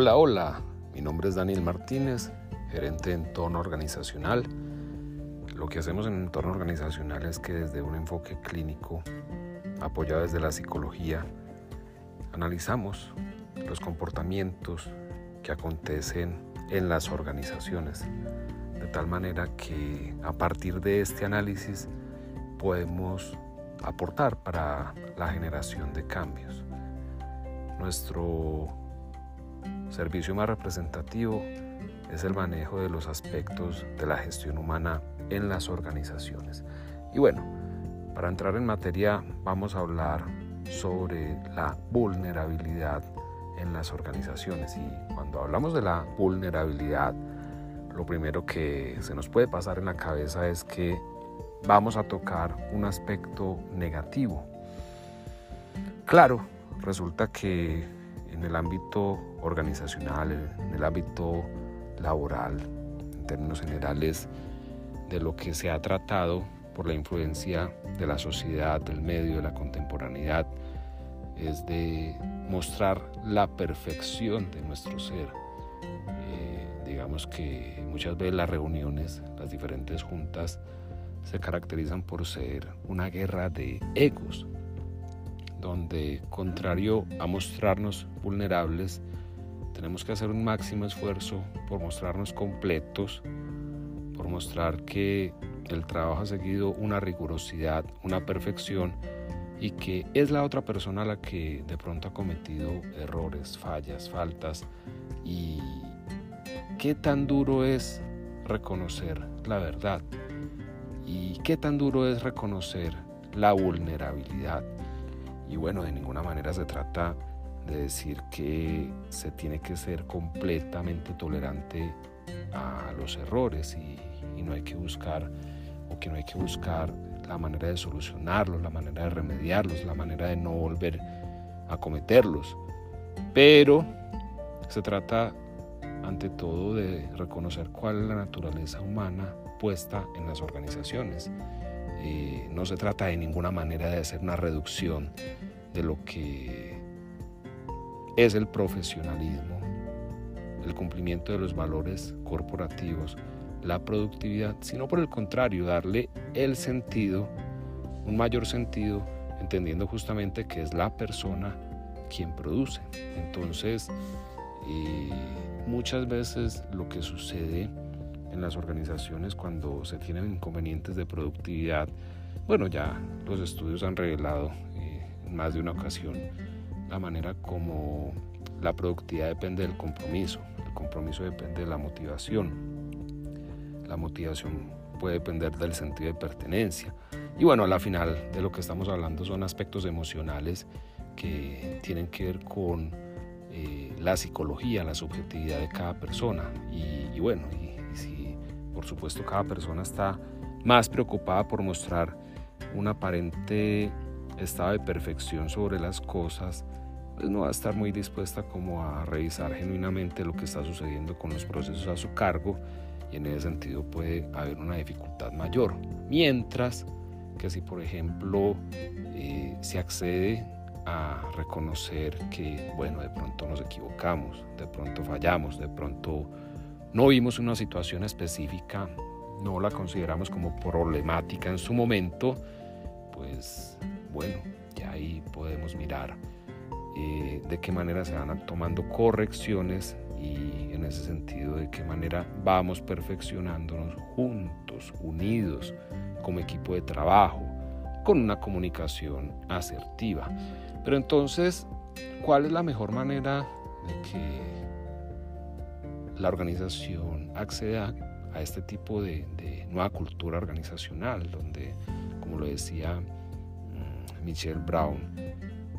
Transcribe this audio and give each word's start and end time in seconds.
Hola, 0.00 0.14
hola, 0.14 0.60
mi 0.94 1.00
nombre 1.00 1.28
es 1.28 1.34
Daniel 1.34 1.60
Martínez, 1.60 2.30
gerente 2.70 3.10
de 3.10 3.16
entorno 3.16 3.58
organizacional. 3.58 4.44
Lo 5.56 5.66
que 5.66 5.80
hacemos 5.80 6.06
en 6.06 6.14
entorno 6.14 6.52
organizacional 6.52 7.24
es 7.24 7.40
que 7.40 7.52
desde 7.52 7.82
un 7.82 7.96
enfoque 7.96 8.38
clínico, 8.40 9.02
apoyado 9.80 10.22
desde 10.22 10.38
la 10.38 10.52
psicología, 10.52 11.26
analizamos 12.32 13.12
los 13.56 13.80
comportamientos 13.80 14.88
que 15.42 15.50
acontecen 15.50 16.44
en 16.70 16.88
las 16.88 17.10
organizaciones, 17.10 18.06
de 18.78 18.86
tal 18.92 19.08
manera 19.08 19.48
que 19.56 20.14
a 20.22 20.32
partir 20.32 20.80
de 20.80 21.00
este 21.00 21.24
análisis 21.24 21.88
podemos 22.56 23.36
aportar 23.82 24.44
para 24.44 24.94
la 25.16 25.26
generación 25.30 25.92
de 25.92 26.06
cambios. 26.06 26.62
Nuestro 27.80 28.87
servicio 29.90 30.34
más 30.34 30.48
representativo 30.48 31.42
es 32.12 32.24
el 32.24 32.34
manejo 32.34 32.80
de 32.80 32.88
los 32.88 33.06
aspectos 33.06 33.84
de 33.98 34.06
la 34.06 34.16
gestión 34.18 34.58
humana 34.58 35.02
en 35.30 35.48
las 35.48 35.68
organizaciones. 35.68 36.64
Y 37.14 37.18
bueno, 37.18 37.44
para 38.14 38.28
entrar 38.28 38.56
en 38.56 38.66
materia 38.66 39.22
vamos 39.44 39.74
a 39.74 39.80
hablar 39.80 40.24
sobre 40.64 41.38
la 41.54 41.76
vulnerabilidad 41.90 43.02
en 43.58 43.72
las 43.72 43.92
organizaciones. 43.92 44.76
Y 44.76 45.14
cuando 45.14 45.40
hablamos 45.40 45.74
de 45.74 45.82
la 45.82 46.04
vulnerabilidad, 46.16 47.14
lo 47.94 48.06
primero 48.06 48.46
que 48.46 48.96
se 49.00 49.14
nos 49.14 49.28
puede 49.28 49.48
pasar 49.48 49.78
en 49.78 49.86
la 49.86 49.94
cabeza 49.94 50.48
es 50.48 50.64
que 50.64 50.98
vamos 51.66 51.96
a 51.96 52.04
tocar 52.04 52.70
un 52.72 52.84
aspecto 52.84 53.58
negativo. 53.74 54.44
Claro, 56.06 56.40
resulta 56.80 57.28
que 57.28 57.97
en 58.38 58.44
el 58.44 58.54
ámbito 58.54 59.18
organizacional, 59.42 60.54
en 60.58 60.74
el 60.74 60.84
ámbito 60.84 61.44
laboral, 62.00 62.56
en 62.60 63.26
términos 63.26 63.60
generales, 63.60 64.28
de 65.08 65.20
lo 65.20 65.34
que 65.34 65.54
se 65.54 65.70
ha 65.70 65.82
tratado 65.82 66.44
por 66.74 66.86
la 66.86 66.94
influencia 66.94 67.72
de 67.98 68.06
la 68.06 68.18
sociedad, 68.18 68.80
del 68.80 69.00
medio, 69.00 69.36
de 69.36 69.42
la 69.42 69.54
contemporaneidad, 69.54 70.46
es 71.36 71.66
de 71.66 72.16
mostrar 72.48 73.10
la 73.24 73.48
perfección 73.48 74.50
de 74.52 74.62
nuestro 74.62 74.98
ser. 75.00 75.28
Eh, 75.82 76.66
digamos 76.86 77.26
que 77.26 77.84
muchas 77.88 78.16
veces 78.16 78.34
las 78.34 78.48
reuniones, 78.48 79.22
las 79.36 79.50
diferentes 79.50 80.02
juntas, 80.04 80.60
se 81.24 81.40
caracterizan 81.40 82.02
por 82.02 82.24
ser 82.24 82.68
una 82.86 83.10
guerra 83.10 83.50
de 83.50 83.80
egos, 83.94 84.46
donde 85.60 86.22
contrario 86.30 87.04
a 87.18 87.26
mostrarnos 87.26 88.06
vulnerables, 88.22 89.02
tenemos 89.72 90.04
que 90.04 90.12
hacer 90.12 90.30
un 90.30 90.44
máximo 90.44 90.84
esfuerzo 90.84 91.42
por 91.68 91.80
mostrarnos 91.80 92.32
completos, 92.32 93.22
por 94.16 94.28
mostrar 94.28 94.84
que 94.84 95.32
el 95.68 95.86
trabajo 95.86 96.22
ha 96.22 96.26
seguido 96.26 96.70
una 96.70 97.00
rigurosidad, 97.00 97.84
una 98.02 98.24
perfección 98.24 98.94
y 99.60 99.72
que 99.72 100.06
es 100.14 100.30
la 100.30 100.42
otra 100.42 100.62
persona 100.62 101.04
la 101.04 101.20
que 101.20 101.62
de 101.66 101.76
pronto 101.76 102.08
ha 102.08 102.14
cometido 102.14 102.70
errores, 102.96 103.58
fallas, 103.58 104.08
faltas 104.10 104.66
y 105.24 105.60
qué 106.78 106.94
tan 106.94 107.26
duro 107.26 107.64
es 107.64 108.02
reconocer 108.46 109.20
la 109.46 109.58
verdad 109.58 110.00
y 111.06 111.38
qué 111.44 111.56
tan 111.56 111.78
duro 111.78 112.06
es 112.08 112.22
reconocer 112.22 112.94
la 113.34 113.52
vulnerabilidad. 113.52 114.62
Y 115.48 115.56
bueno, 115.56 115.82
de 115.82 115.92
ninguna 115.92 116.22
manera 116.22 116.52
se 116.52 116.64
trata 116.64 117.14
de 117.66 117.82
decir 117.82 118.22
que 118.30 118.90
se 119.08 119.30
tiene 119.30 119.60
que 119.60 119.76
ser 119.76 120.04
completamente 120.06 121.12
tolerante 121.14 121.92
a 122.52 122.92
los 122.98 123.16
errores 123.16 123.76
y, 123.76 123.96
no 124.42 124.54
hay 124.54 124.62
que 124.62 124.76
buscar 124.76 125.30
o 125.90 125.98
que 125.98 126.08
no 126.08 126.14
hay 126.14 126.24
que 126.24 126.38
buscar 126.38 126.90
la 127.28 127.36
manera 127.36 127.68
de 127.68 127.76
solucionarlos, 127.76 128.62
la 128.62 128.70
manera 128.70 129.02
de 129.02 129.10
remediarlos, 129.10 129.84
la 129.84 129.92
manera 129.92 130.28
de 130.28 130.36
no 130.36 130.52
volver 130.52 130.98
a 131.68 131.76
cometerlos. 131.76 132.56
Pero 133.34 133.84
se 134.68 134.80
trata 134.80 135.34
ante 136.02 136.30
todo 136.30 136.74
de 136.74 137.06
reconocer 137.14 137.68
cuál 137.68 138.00
es 138.02 138.08
la 138.08 138.14
naturaleza 138.14 138.80
humana 138.80 139.34
puesta 139.58 140.06
en 140.16 140.26
las 140.26 140.40
organizaciones. 140.40 141.30
Eh, 142.00 142.48
no 142.50 142.64
se 142.64 142.76
trata 142.76 143.06
de 143.06 143.16
ninguna 143.16 143.50
manera 143.50 143.90
de 143.90 143.98
hacer 143.98 144.20
una 144.20 144.36
reducción 144.36 145.10
de 145.72 145.82
lo 145.82 146.02
que 146.04 146.78
es 148.16 148.34
el 148.34 148.46
profesionalismo, 148.48 149.60
el 150.64 150.74
cumplimiento 150.74 151.32
de 151.32 151.38
los 151.38 151.54
valores 151.54 152.14
corporativos, 152.24 153.16
la 153.62 153.84
productividad, 153.84 154.56
sino 154.60 154.88
por 154.88 154.98
el 154.98 155.08
contrario, 155.08 155.64
darle 155.64 156.08
el 156.34 156.56
sentido, 156.56 157.28
un 158.06 158.16
mayor 158.16 158.46
sentido, 158.46 159.04
entendiendo 159.40 159.86
justamente 159.86 160.46
que 160.46 160.62
es 160.62 160.74
la 160.74 160.96
persona 160.96 161.54
quien 162.08 162.34
produce. 162.34 162.80
Entonces, 163.16 163.88
eh, 164.68 165.10
muchas 165.66 166.08
veces 166.08 166.64
lo 166.72 166.88
que 166.88 167.02
sucede 167.02 167.70
en 168.32 168.40
las 168.40 168.56
organizaciones 168.56 169.34
cuando 169.34 169.84
se 169.84 169.98
tienen 169.98 170.32
inconvenientes 170.32 170.96
de 170.96 171.06
productividad. 171.06 171.88
Bueno, 172.46 172.66
ya 172.66 173.00
los 173.26 173.40
estudios 173.40 173.82
han 173.82 173.96
revelado 173.96 174.50
eh, 174.76 174.87
en 175.28 175.36
más 175.36 175.54
de 175.54 175.60
una 175.60 175.72
ocasión 175.72 176.14
la 176.88 176.98
manera 176.98 177.34
como 177.34 178.12
la 178.60 178.74
productividad 178.74 179.28
depende 179.28 179.62
del 179.62 179.76
compromiso, 179.76 180.40
el 180.66 180.72
compromiso 180.74 181.22
depende 181.22 181.60
de 181.60 181.66
la 181.66 181.76
motivación, 181.76 182.52
la 183.86 183.96
motivación 183.96 184.72
puede 184.98 185.14
depender 185.14 185.56
del 185.56 185.74
sentido 185.74 186.12
de 186.12 186.18
pertenencia. 186.18 186.92
Y 187.38 187.44
bueno, 187.44 187.64
a 187.64 187.68
la 187.68 187.78
final 187.78 188.30
de 188.32 188.42
lo 188.42 188.50
que 188.50 188.60
estamos 188.60 188.88
hablando 188.88 189.24
son 189.24 189.42
aspectos 189.44 189.84
emocionales 189.84 190.66
que 191.14 191.78
tienen 191.82 192.08
que 192.08 192.24
ver 192.24 192.44
con 192.44 192.90
eh, 193.52 193.94
la 194.00 194.16
psicología, 194.16 194.82
la 194.82 194.94
subjetividad 194.94 195.60
de 195.60 195.68
cada 195.68 195.94
persona. 195.94 196.52
Y, 196.72 197.16
y 197.16 197.20
bueno, 197.20 197.42
y 197.52 197.68
por 198.78 198.86
supuesto, 198.86 199.24
cada 199.24 199.42
persona 199.42 199.82
está 199.82 200.16
más 200.64 200.88
preocupada 200.88 201.48
por 201.48 201.62
mostrar 201.62 202.16
un 202.76 202.86
aparente 202.86 203.90
estado 204.40 204.72
de 204.72 204.80
perfección 204.80 205.48
sobre 205.48 205.78
las 205.78 206.00
cosas, 206.00 206.64
pues 207.16 207.28
no 207.28 207.40
va 207.40 207.48
a 207.48 207.50
estar 207.50 207.74
muy 207.74 207.92
dispuesta 207.92 208.42
como 208.44 208.82
a 208.82 209.04
revisar 209.04 209.52
genuinamente 209.54 210.24
lo 210.24 210.34
que 210.34 210.44
está 210.44 210.64
sucediendo 210.64 211.18
con 211.18 211.32
los 211.32 211.44
procesos 211.44 211.86
a 211.88 211.96
su 211.96 212.14
cargo 212.14 212.58
y 213.10 213.16
en 213.16 213.26
ese 213.26 213.40
sentido 213.40 213.82
puede 213.82 214.28
haber 214.34 214.58
una 214.58 214.76
dificultad 214.76 215.32
mayor. 215.32 215.74
Mientras 216.08 216.86
que 217.38 217.50
si 217.50 217.60
por 217.60 217.82
ejemplo 217.82 218.56
eh, 218.72 219.56
se 219.60 219.78
accede 219.78 220.46
a 220.86 221.22
reconocer 221.36 222.18
que 222.30 222.72
bueno 222.76 223.00
de 223.00 223.10
pronto 223.10 223.48
nos 223.48 223.60
equivocamos, 223.60 224.44
de 224.56 224.66
pronto 224.66 225.04
fallamos, 225.04 225.58
de 225.58 225.68
pronto 225.68 226.28
no 226.92 227.08
vimos 227.08 227.38
una 227.38 227.54
situación 227.54 228.04
específica, 228.04 228.88
no 229.42 229.60
la 229.60 229.70
consideramos 229.70 230.30
como 230.30 230.56
problemática 230.56 231.50
en 231.50 231.58
su 231.58 231.74
momento, 231.74 232.36
pues 233.18 233.76
bueno, 234.12 234.36
ya 234.74 234.92
ahí 234.92 235.22
podemos 235.32 235.74
mirar 235.74 236.16
eh, 236.96 237.42
de 237.48 237.60
qué 237.60 237.70
manera 237.70 238.04
se 238.04 238.14
van 238.14 238.46
tomando 238.46 238.88
correcciones 238.88 239.96
y 240.20 240.72
en 240.72 240.84
ese 240.84 241.04
sentido 241.04 241.56
de 241.56 241.70
qué 241.70 241.84
manera 241.84 242.26
vamos 242.44 242.80
perfeccionándonos 242.80 243.94
juntos, 244.16 244.92
unidos, 245.00 245.74
como 246.22 246.40
equipo 246.40 246.74
de 246.74 246.80
trabajo, 246.80 247.42
con 248.04 248.20
una 248.20 248.40
comunicación 248.40 249.32
asertiva. 249.48 250.28
Pero 250.84 250.96
entonces, 250.96 251.66
¿cuál 252.24 252.46
es 252.46 252.52
la 252.52 252.62
mejor 252.62 252.92
manera 252.92 253.46
de 253.86 254.02
que 254.10 254.58
la 256.18 256.28
organización 256.28 257.30
accede 257.34 257.78
a, 257.78 257.94
este 258.40 258.62
tipo 258.62 259.02
de, 259.02 259.26
nueva 259.70 259.90
cultura 259.90 260.38
organizacional, 260.38 261.28
donde, 261.30 261.74
como 262.20 262.38
lo 262.38 262.46
decía 262.46 263.00
Michelle 264.24 264.60
Brown, 264.60 265.14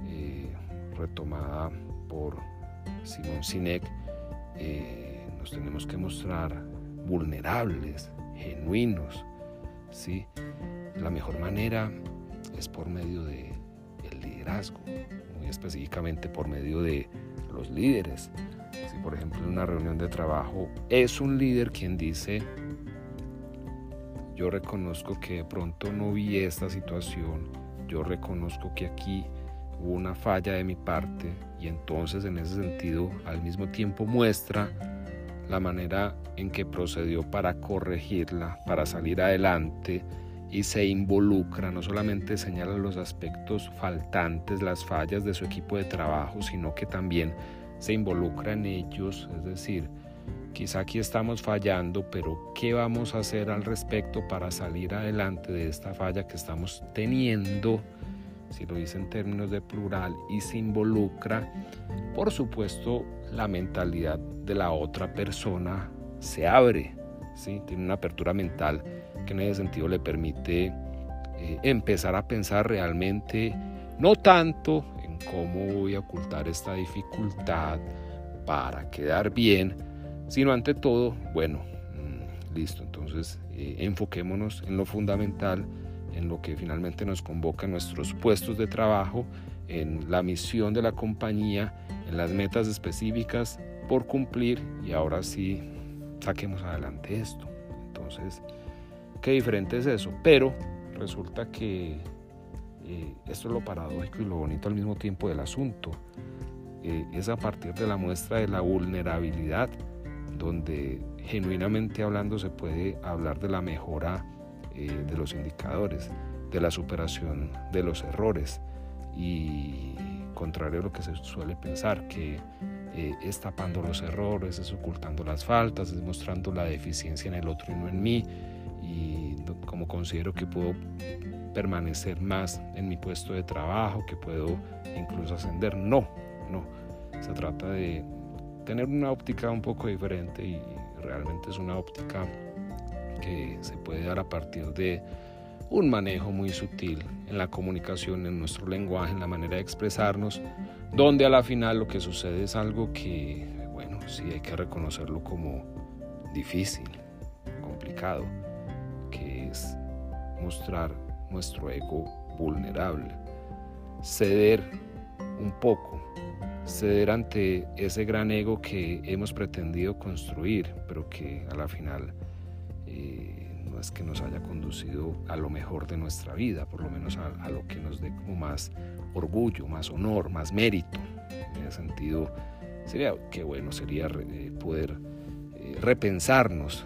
eh, 0.08 0.50
retomada 0.98 1.70
por 2.08 2.38
Simon 3.04 3.44
Sinek, 3.44 3.84
eh, 4.56 5.28
nos 5.38 5.52
tenemos 5.52 5.86
que 5.86 5.98
mostrar 5.98 6.62
vulnerables, 7.08 8.12
genuinos, 8.36 9.26
¿sí? 9.92 10.26
La 10.96 11.10
mejor 11.10 11.40
manera 11.40 11.92
es 12.58 12.68
por 12.68 12.88
medio 12.88 13.24
del 13.24 13.54
liderazgo, 14.22 14.80
muy 15.38 15.48
específicamente 15.48 16.28
por 16.28 16.48
medio 16.48 16.82
de 16.82 17.10
los 17.54 17.70
líderes, 17.70 18.30
si 18.72 18.98
por 19.00 19.16
ejemplo 19.16 19.40
en 19.40 19.50
una 19.50 19.66
reunión 19.66 19.98
de 19.98 20.08
trabajo 20.08 20.70
es 20.90 21.22
un 21.22 21.38
líder 21.38 21.72
quien 21.72 21.98
dice, 21.98 22.42
yo 24.36 24.50
reconozco 24.50 25.20
que 25.20 25.38
de 25.38 25.46
pronto 25.46 25.92
no 25.92 26.14
vi 26.14 26.38
esta 26.38 26.70
situación, 26.70 27.50
yo 27.90 28.04
reconozco 28.04 28.72
que 28.76 28.86
aquí 28.86 29.26
hubo 29.82 29.94
una 29.94 30.16
falla 30.16 30.54
de 30.54 30.64
mi 30.64 30.76
parte 30.76 31.34
y 31.60 31.68
entonces 31.68 32.24
en 32.26 32.38
ese 32.38 32.56
sentido 32.56 33.12
al 33.26 33.42
mismo 33.42 33.68
tiempo 33.68 34.06
muestra 34.06 34.70
la 35.50 35.60
manera 35.60 36.16
en 36.38 36.52
que 36.52 36.66
procedió 36.66 37.24
para 37.24 37.56
corregirla, 37.56 38.60
para 38.66 38.86
salir 38.86 39.22
adelante 39.22 40.04
y 40.52 40.64
se 40.64 40.86
involucra, 40.86 41.72
no 41.72 41.82
solamente 41.82 42.38
señala 42.38 42.78
los 42.78 42.98
aspectos 42.98 43.70
faltantes, 43.80 44.62
las 44.62 44.84
fallas 44.86 45.24
de 45.24 45.34
su 45.34 45.46
equipo 45.46 45.78
de 45.78 45.84
trabajo, 45.84 46.42
sino 46.42 46.74
que 46.74 46.86
también 46.86 47.34
se 47.80 47.94
involucra 47.94 48.54
en 48.54 48.66
ellos, 48.66 49.30
es 49.36 49.44
decir, 49.44 49.90
quizá 50.54 50.82
aquí 50.82 51.00
estamos 51.00 51.42
fallando, 51.42 52.10
pero 52.10 52.54
¿qué 52.56 52.74
vamos 52.74 53.16
a 53.16 53.20
hacer 53.20 53.50
al 53.50 53.64
respecto 53.64 54.28
para 54.28 54.52
salir 54.52 54.94
adelante 54.94 55.52
de 55.52 55.70
esta 55.70 55.94
falla 55.94 56.28
que 56.28 56.36
estamos 56.36 56.84
teniendo? 56.94 57.82
Si 58.50 58.66
lo 58.66 58.76
dice 58.76 58.98
en 58.98 59.10
términos 59.10 59.52
de 59.52 59.62
plural 59.62 60.16
y 60.30 60.42
se 60.42 60.58
involucra, 60.58 61.52
por 62.16 62.32
supuesto, 62.32 63.06
la 63.32 63.48
mentalidad 63.48 64.18
de 64.18 64.56
la 64.56 64.72
otra 64.72 65.14
persona 65.14 65.90
se 66.20 66.48
abre, 66.48 66.96
¿sí? 67.36 67.62
tiene 67.68 67.84
una 67.86 67.94
apertura 67.96 68.34
mental 68.34 68.84
que 69.26 69.34
en 69.34 69.42
ese 69.42 69.56
sentido 69.56 69.88
le 69.88 70.00
permite 70.00 70.74
eh, 71.38 71.60
empezar 71.64 72.16
a 72.16 72.28
pensar 72.28 72.68
realmente 72.68 73.56
no 74.00 74.16
tanto 74.16 74.86
en 75.04 75.18
cómo 75.30 75.74
voy 75.74 75.96
a 75.96 76.00
ocultar 76.00 76.48
esta 76.48 76.74
dificultad 76.74 77.80
para 78.46 78.90
quedar 78.90 79.30
bien, 79.30 79.76
sino 80.30 80.54
ante 80.54 80.74
todo, 80.74 81.16
bueno, 81.34 81.60
mm, 81.60 82.56
listo, 82.56 82.84
entonces 82.84 83.40
eh, 83.54 83.76
enfoquémonos 83.80 84.64
en 84.66 84.78
lo 84.78 84.86
fundamental, 84.86 85.66
en 86.14 86.30
lo 86.30 86.42
que 86.42 86.56
finalmente 86.56 87.06
nos 87.06 87.22
convoca 87.22 87.66
en 87.66 87.72
nuestros 87.72 88.14
puestos 88.14 88.58
de 88.58 88.68
trabajo, 88.68 89.26
en 89.68 90.10
la 90.10 90.24
misión 90.24 90.74
de 90.74 90.82
la 90.82 90.94
compañía, 90.94 91.74
en 92.08 92.18
las 92.18 92.32
metas 92.32 92.68
específicas 92.68 93.60
por 93.88 94.06
cumplir 94.06 94.62
y 94.86 94.94
ahora 94.94 95.22
sí 95.24 95.62
saquemos 96.20 96.64
adelante 96.64 97.20
esto. 97.20 97.48
Entonces, 97.88 98.42
qué 99.22 99.32
diferente 99.32 99.78
es 99.78 99.86
eso, 99.86 100.12
pero 100.24 100.54
resulta 100.98 101.50
que 101.52 101.98
eh, 102.86 103.14
esto 103.28 103.48
es 103.48 103.54
lo 103.54 103.64
paradójico 103.64 104.22
y 104.22 104.26
lo 104.26 104.38
bonito 104.38 104.68
al 104.68 104.76
mismo 104.76 104.96
tiempo 104.96 105.30
del 105.30 105.40
asunto. 105.40 105.92
Eh, 106.84 107.06
es 107.14 107.30
a 107.30 107.36
partir 107.36 107.74
de 107.74 107.86
la 107.86 107.98
muestra 107.98 108.40
de 108.40 108.48
la 108.48 108.62
vulnerabilidad 108.62 109.70
donde 110.40 111.00
genuinamente 111.20 112.02
hablando 112.02 112.40
se 112.40 112.50
puede 112.50 112.98
hablar 113.04 113.40
de 113.40 113.50
la 113.50 113.62
mejora 113.62 114.26
eh, 114.74 115.06
de 115.08 115.16
los 115.16 115.34
indicadores, 115.34 116.10
de 116.50 116.60
la 116.60 116.72
superación 116.72 117.52
de 117.72 117.84
los 117.84 118.04
errores 118.04 118.60
y 119.16 119.94
contrario 120.34 120.80
a 120.80 120.84
lo 120.84 120.92
que 120.92 121.04
se 121.04 121.16
suele 121.18 121.56
pensar, 121.56 122.08
que 122.08 122.40
es 123.22 123.40
tapando 123.40 123.82
los 123.82 124.02
errores, 124.02 124.60
es 124.60 124.74
ocultando 124.74 125.24
las 125.24 125.46
faltas, 125.46 125.92
es 125.92 126.02
mostrando 126.02 126.52
la 126.52 126.64
deficiencia 126.64 127.30
en 127.30 127.36
el 127.36 127.48
otro 127.48 127.72
y 127.72 127.76
no 127.76 127.88
en 127.88 128.02
mí, 128.02 128.26
y 128.82 129.36
como 129.66 129.88
considero 129.88 130.34
que 130.34 130.46
puedo 130.46 130.74
permanecer 131.54 132.22
más 132.22 132.62
en 132.76 132.88
mi 132.88 132.98
puesto 132.98 133.34
de 133.34 133.44
trabajo, 133.44 134.04
que 134.08 134.16
puedo 134.16 134.58
incluso 134.98 135.36
ascender. 135.36 135.76
No, 135.76 136.08
no. 136.50 136.64
Se 137.22 137.34
trata 137.34 137.70
de 137.70 138.04
tener 138.70 138.86
una 138.86 139.12
óptica 139.12 139.50
un 139.50 139.64
poco 139.64 139.88
diferente 139.88 140.46
y 140.46 140.62
realmente 141.02 141.50
es 141.50 141.58
una 141.58 141.76
óptica 141.76 142.24
que 143.20 143.58
se 143.62 143.76
puede 143.78 144.06
dar 144.06 144.20
a 144.20 144.30
partir 144.30 144.68
de 144.76 145.02
un 145.72 145.90
manejo 145.90 146.32
muy 146.32 146.50
sutil 146.50 147.04
en 147.28 147.40
la 147.40 147.48
comunicación, 147.48 148.28
en 148.28 148.38
nuestro 148.38 148.68
lenguaje, 148.68 149.12
en 149.12 149.22
la 149.22 149.26
manera 149.26 149.56
de 149.56 149.62
expresarnos, 149.62 150.40
donde 150.94 151.26
a 151.26 151.30
la 151.30 151.42
final 151.42 151.80
lo 151.80 151.88
que 151.88 152.00
sucede 152.00 152.44
es 152.44 152.56
algo 152.56 152.94
que, 152.94 153.48
bueno, 153.74 154.08
sí 154.08 154.26
hay 154.32 154.42
que 154.42 154.56
reconocerlo 154.56 155.24
como 155.24 155.66
difícil, 156.36 156.90
complicado 157.64 158.24
mostrar 160.42 160.92
nuestro 161.30 161.70
ego 161.70 162.06
vulnerable, 162.38 163.16
ceder 164.02 164.64
un 165.40 165.52
poco, 165.60 166.02
ceder 166.70 167.12
ante 167.12 167.68
ese 167.78 168.06
gran 168.06 168.32
ego 168.32 168.62
que 168.62 169.02
hemos 169.04 169.34
pretendido 169.34 169.98
construir, 169.98 170.74
pero 170.88 171.10
que 171.10 171.46
a 171.52 171.56
la 171.56 171.68
final 171.68 172.14
eh, 172.88 173.64
no 173.70 173.80
es 173.80 173.92
que 173.92 174.04
nos 174.04 174.22
haya 174.22 174.42
conducido 174.42 175.16
a 175.28 175.36
lo 175.36 175.50
mejor 175.50 175.88
de 175.88 175.98
nuestra 175.98 176.34
vida, 176.34 176.66
por 176.66 176.82
lo 176.82 176.90
menos 176.90 177.18
a, 177.18 177.50
lo 177.50 177.68
que 177.68 177.76
nos 177.78 178.00
dé 178.00 178.10
como 178.16 178.36
más 178.36 178.72
orgullo, 179.14 179.68
más 179.68 179.90
honor, 179.90 180.30
más 180.30 180.54
mérito. 180.54 181.00
En 181.56 181.64
ese 181.68 181.78
sentido, 181.78 182.34
sería 182.86 183.14
que 183.30 183.44
bueno 183.44 183.72
sería 183.72 184.08
eh, 184.08 184.52
poder 184.60 184.98
eh, 185.56 185.78
repensarnos 185.82 186.86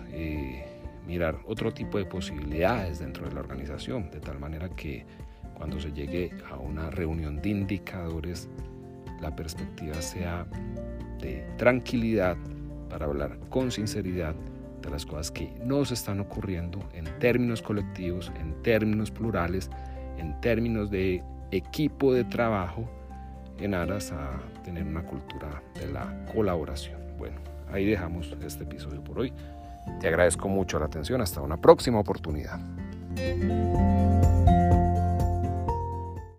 mirar 1.05 1.37
otro 1.45 1.73
tipo 1.73 1.97
de 1.97 2.05
posibilidades 2.05 2.99
dentro 2.99 3.27
de 3.27 3.33
la 3.33 3.41
organización, 3.41 4.09
de 4.09 4.21
tal 4.21 4.39
manera 4.39 4.69
que 4.69 5.05
cuando 5.53 5.79
se 5.79 5.91
llegue 5.91 6.31
a 6.49 6.57
una 6.57 6.89
reunión 6.89 7.41
de 7.41 7.49
indicadores, 7.49 8.49
la 9.23 9.35
perspectiva 9.35 9.99
sea 10.01 10.45
de 11.19 11.47
tranquilidad 11.57 12.37
para 12.89 13.05
hablar 13.05 13.39
con 13.49 13.71
sinceridad 13.71 14.35
de 14.81 14.89
las 14.89 15.05
cosas 15.05 15.31
que 15.31 15.51
nos 15.63 15.91
están 15.91 16.19
ocurriendo 16.19 16.79
en 16.93 17.05
términos 17.19 17.61
colectivos, 17.61 18.31
en 18.39 18.61
términos 18.61 19.09
plurales, 19.09 19.69
en 20.17 20.39
términos 20.41 20.91
de 20.91 21.23
equipo 21.51 22.13
de 22.13 22.25
trabajo, 22.25 22.87
en 23.57 23.73
aras 23.73 24.11
a 24.11 24.41
tener 24.63 24.83
una 24.83 25.03
cultura 25.03 25.63
de 25.75 25.87
la 25.87 26.25
colaboración. 26.33 26.99
Bueno, 27.17 27.37
ahí 27.71 27.85
dejamos 27.85 28.35
este 28.45 28.63
episodio 28.63 29.01
por 29.03 29.19
hoy. 29.19 29.33
Te 29.99 30.07
agradezco 30.07 30.49
mucho 30.49 30.79
la 30.79 30.85
atención. 30.85 31.21
Hasta 31.21 31.41
una 31.41 31.57
próxima 31.57 31.99
oportunidad. 31.99 32.59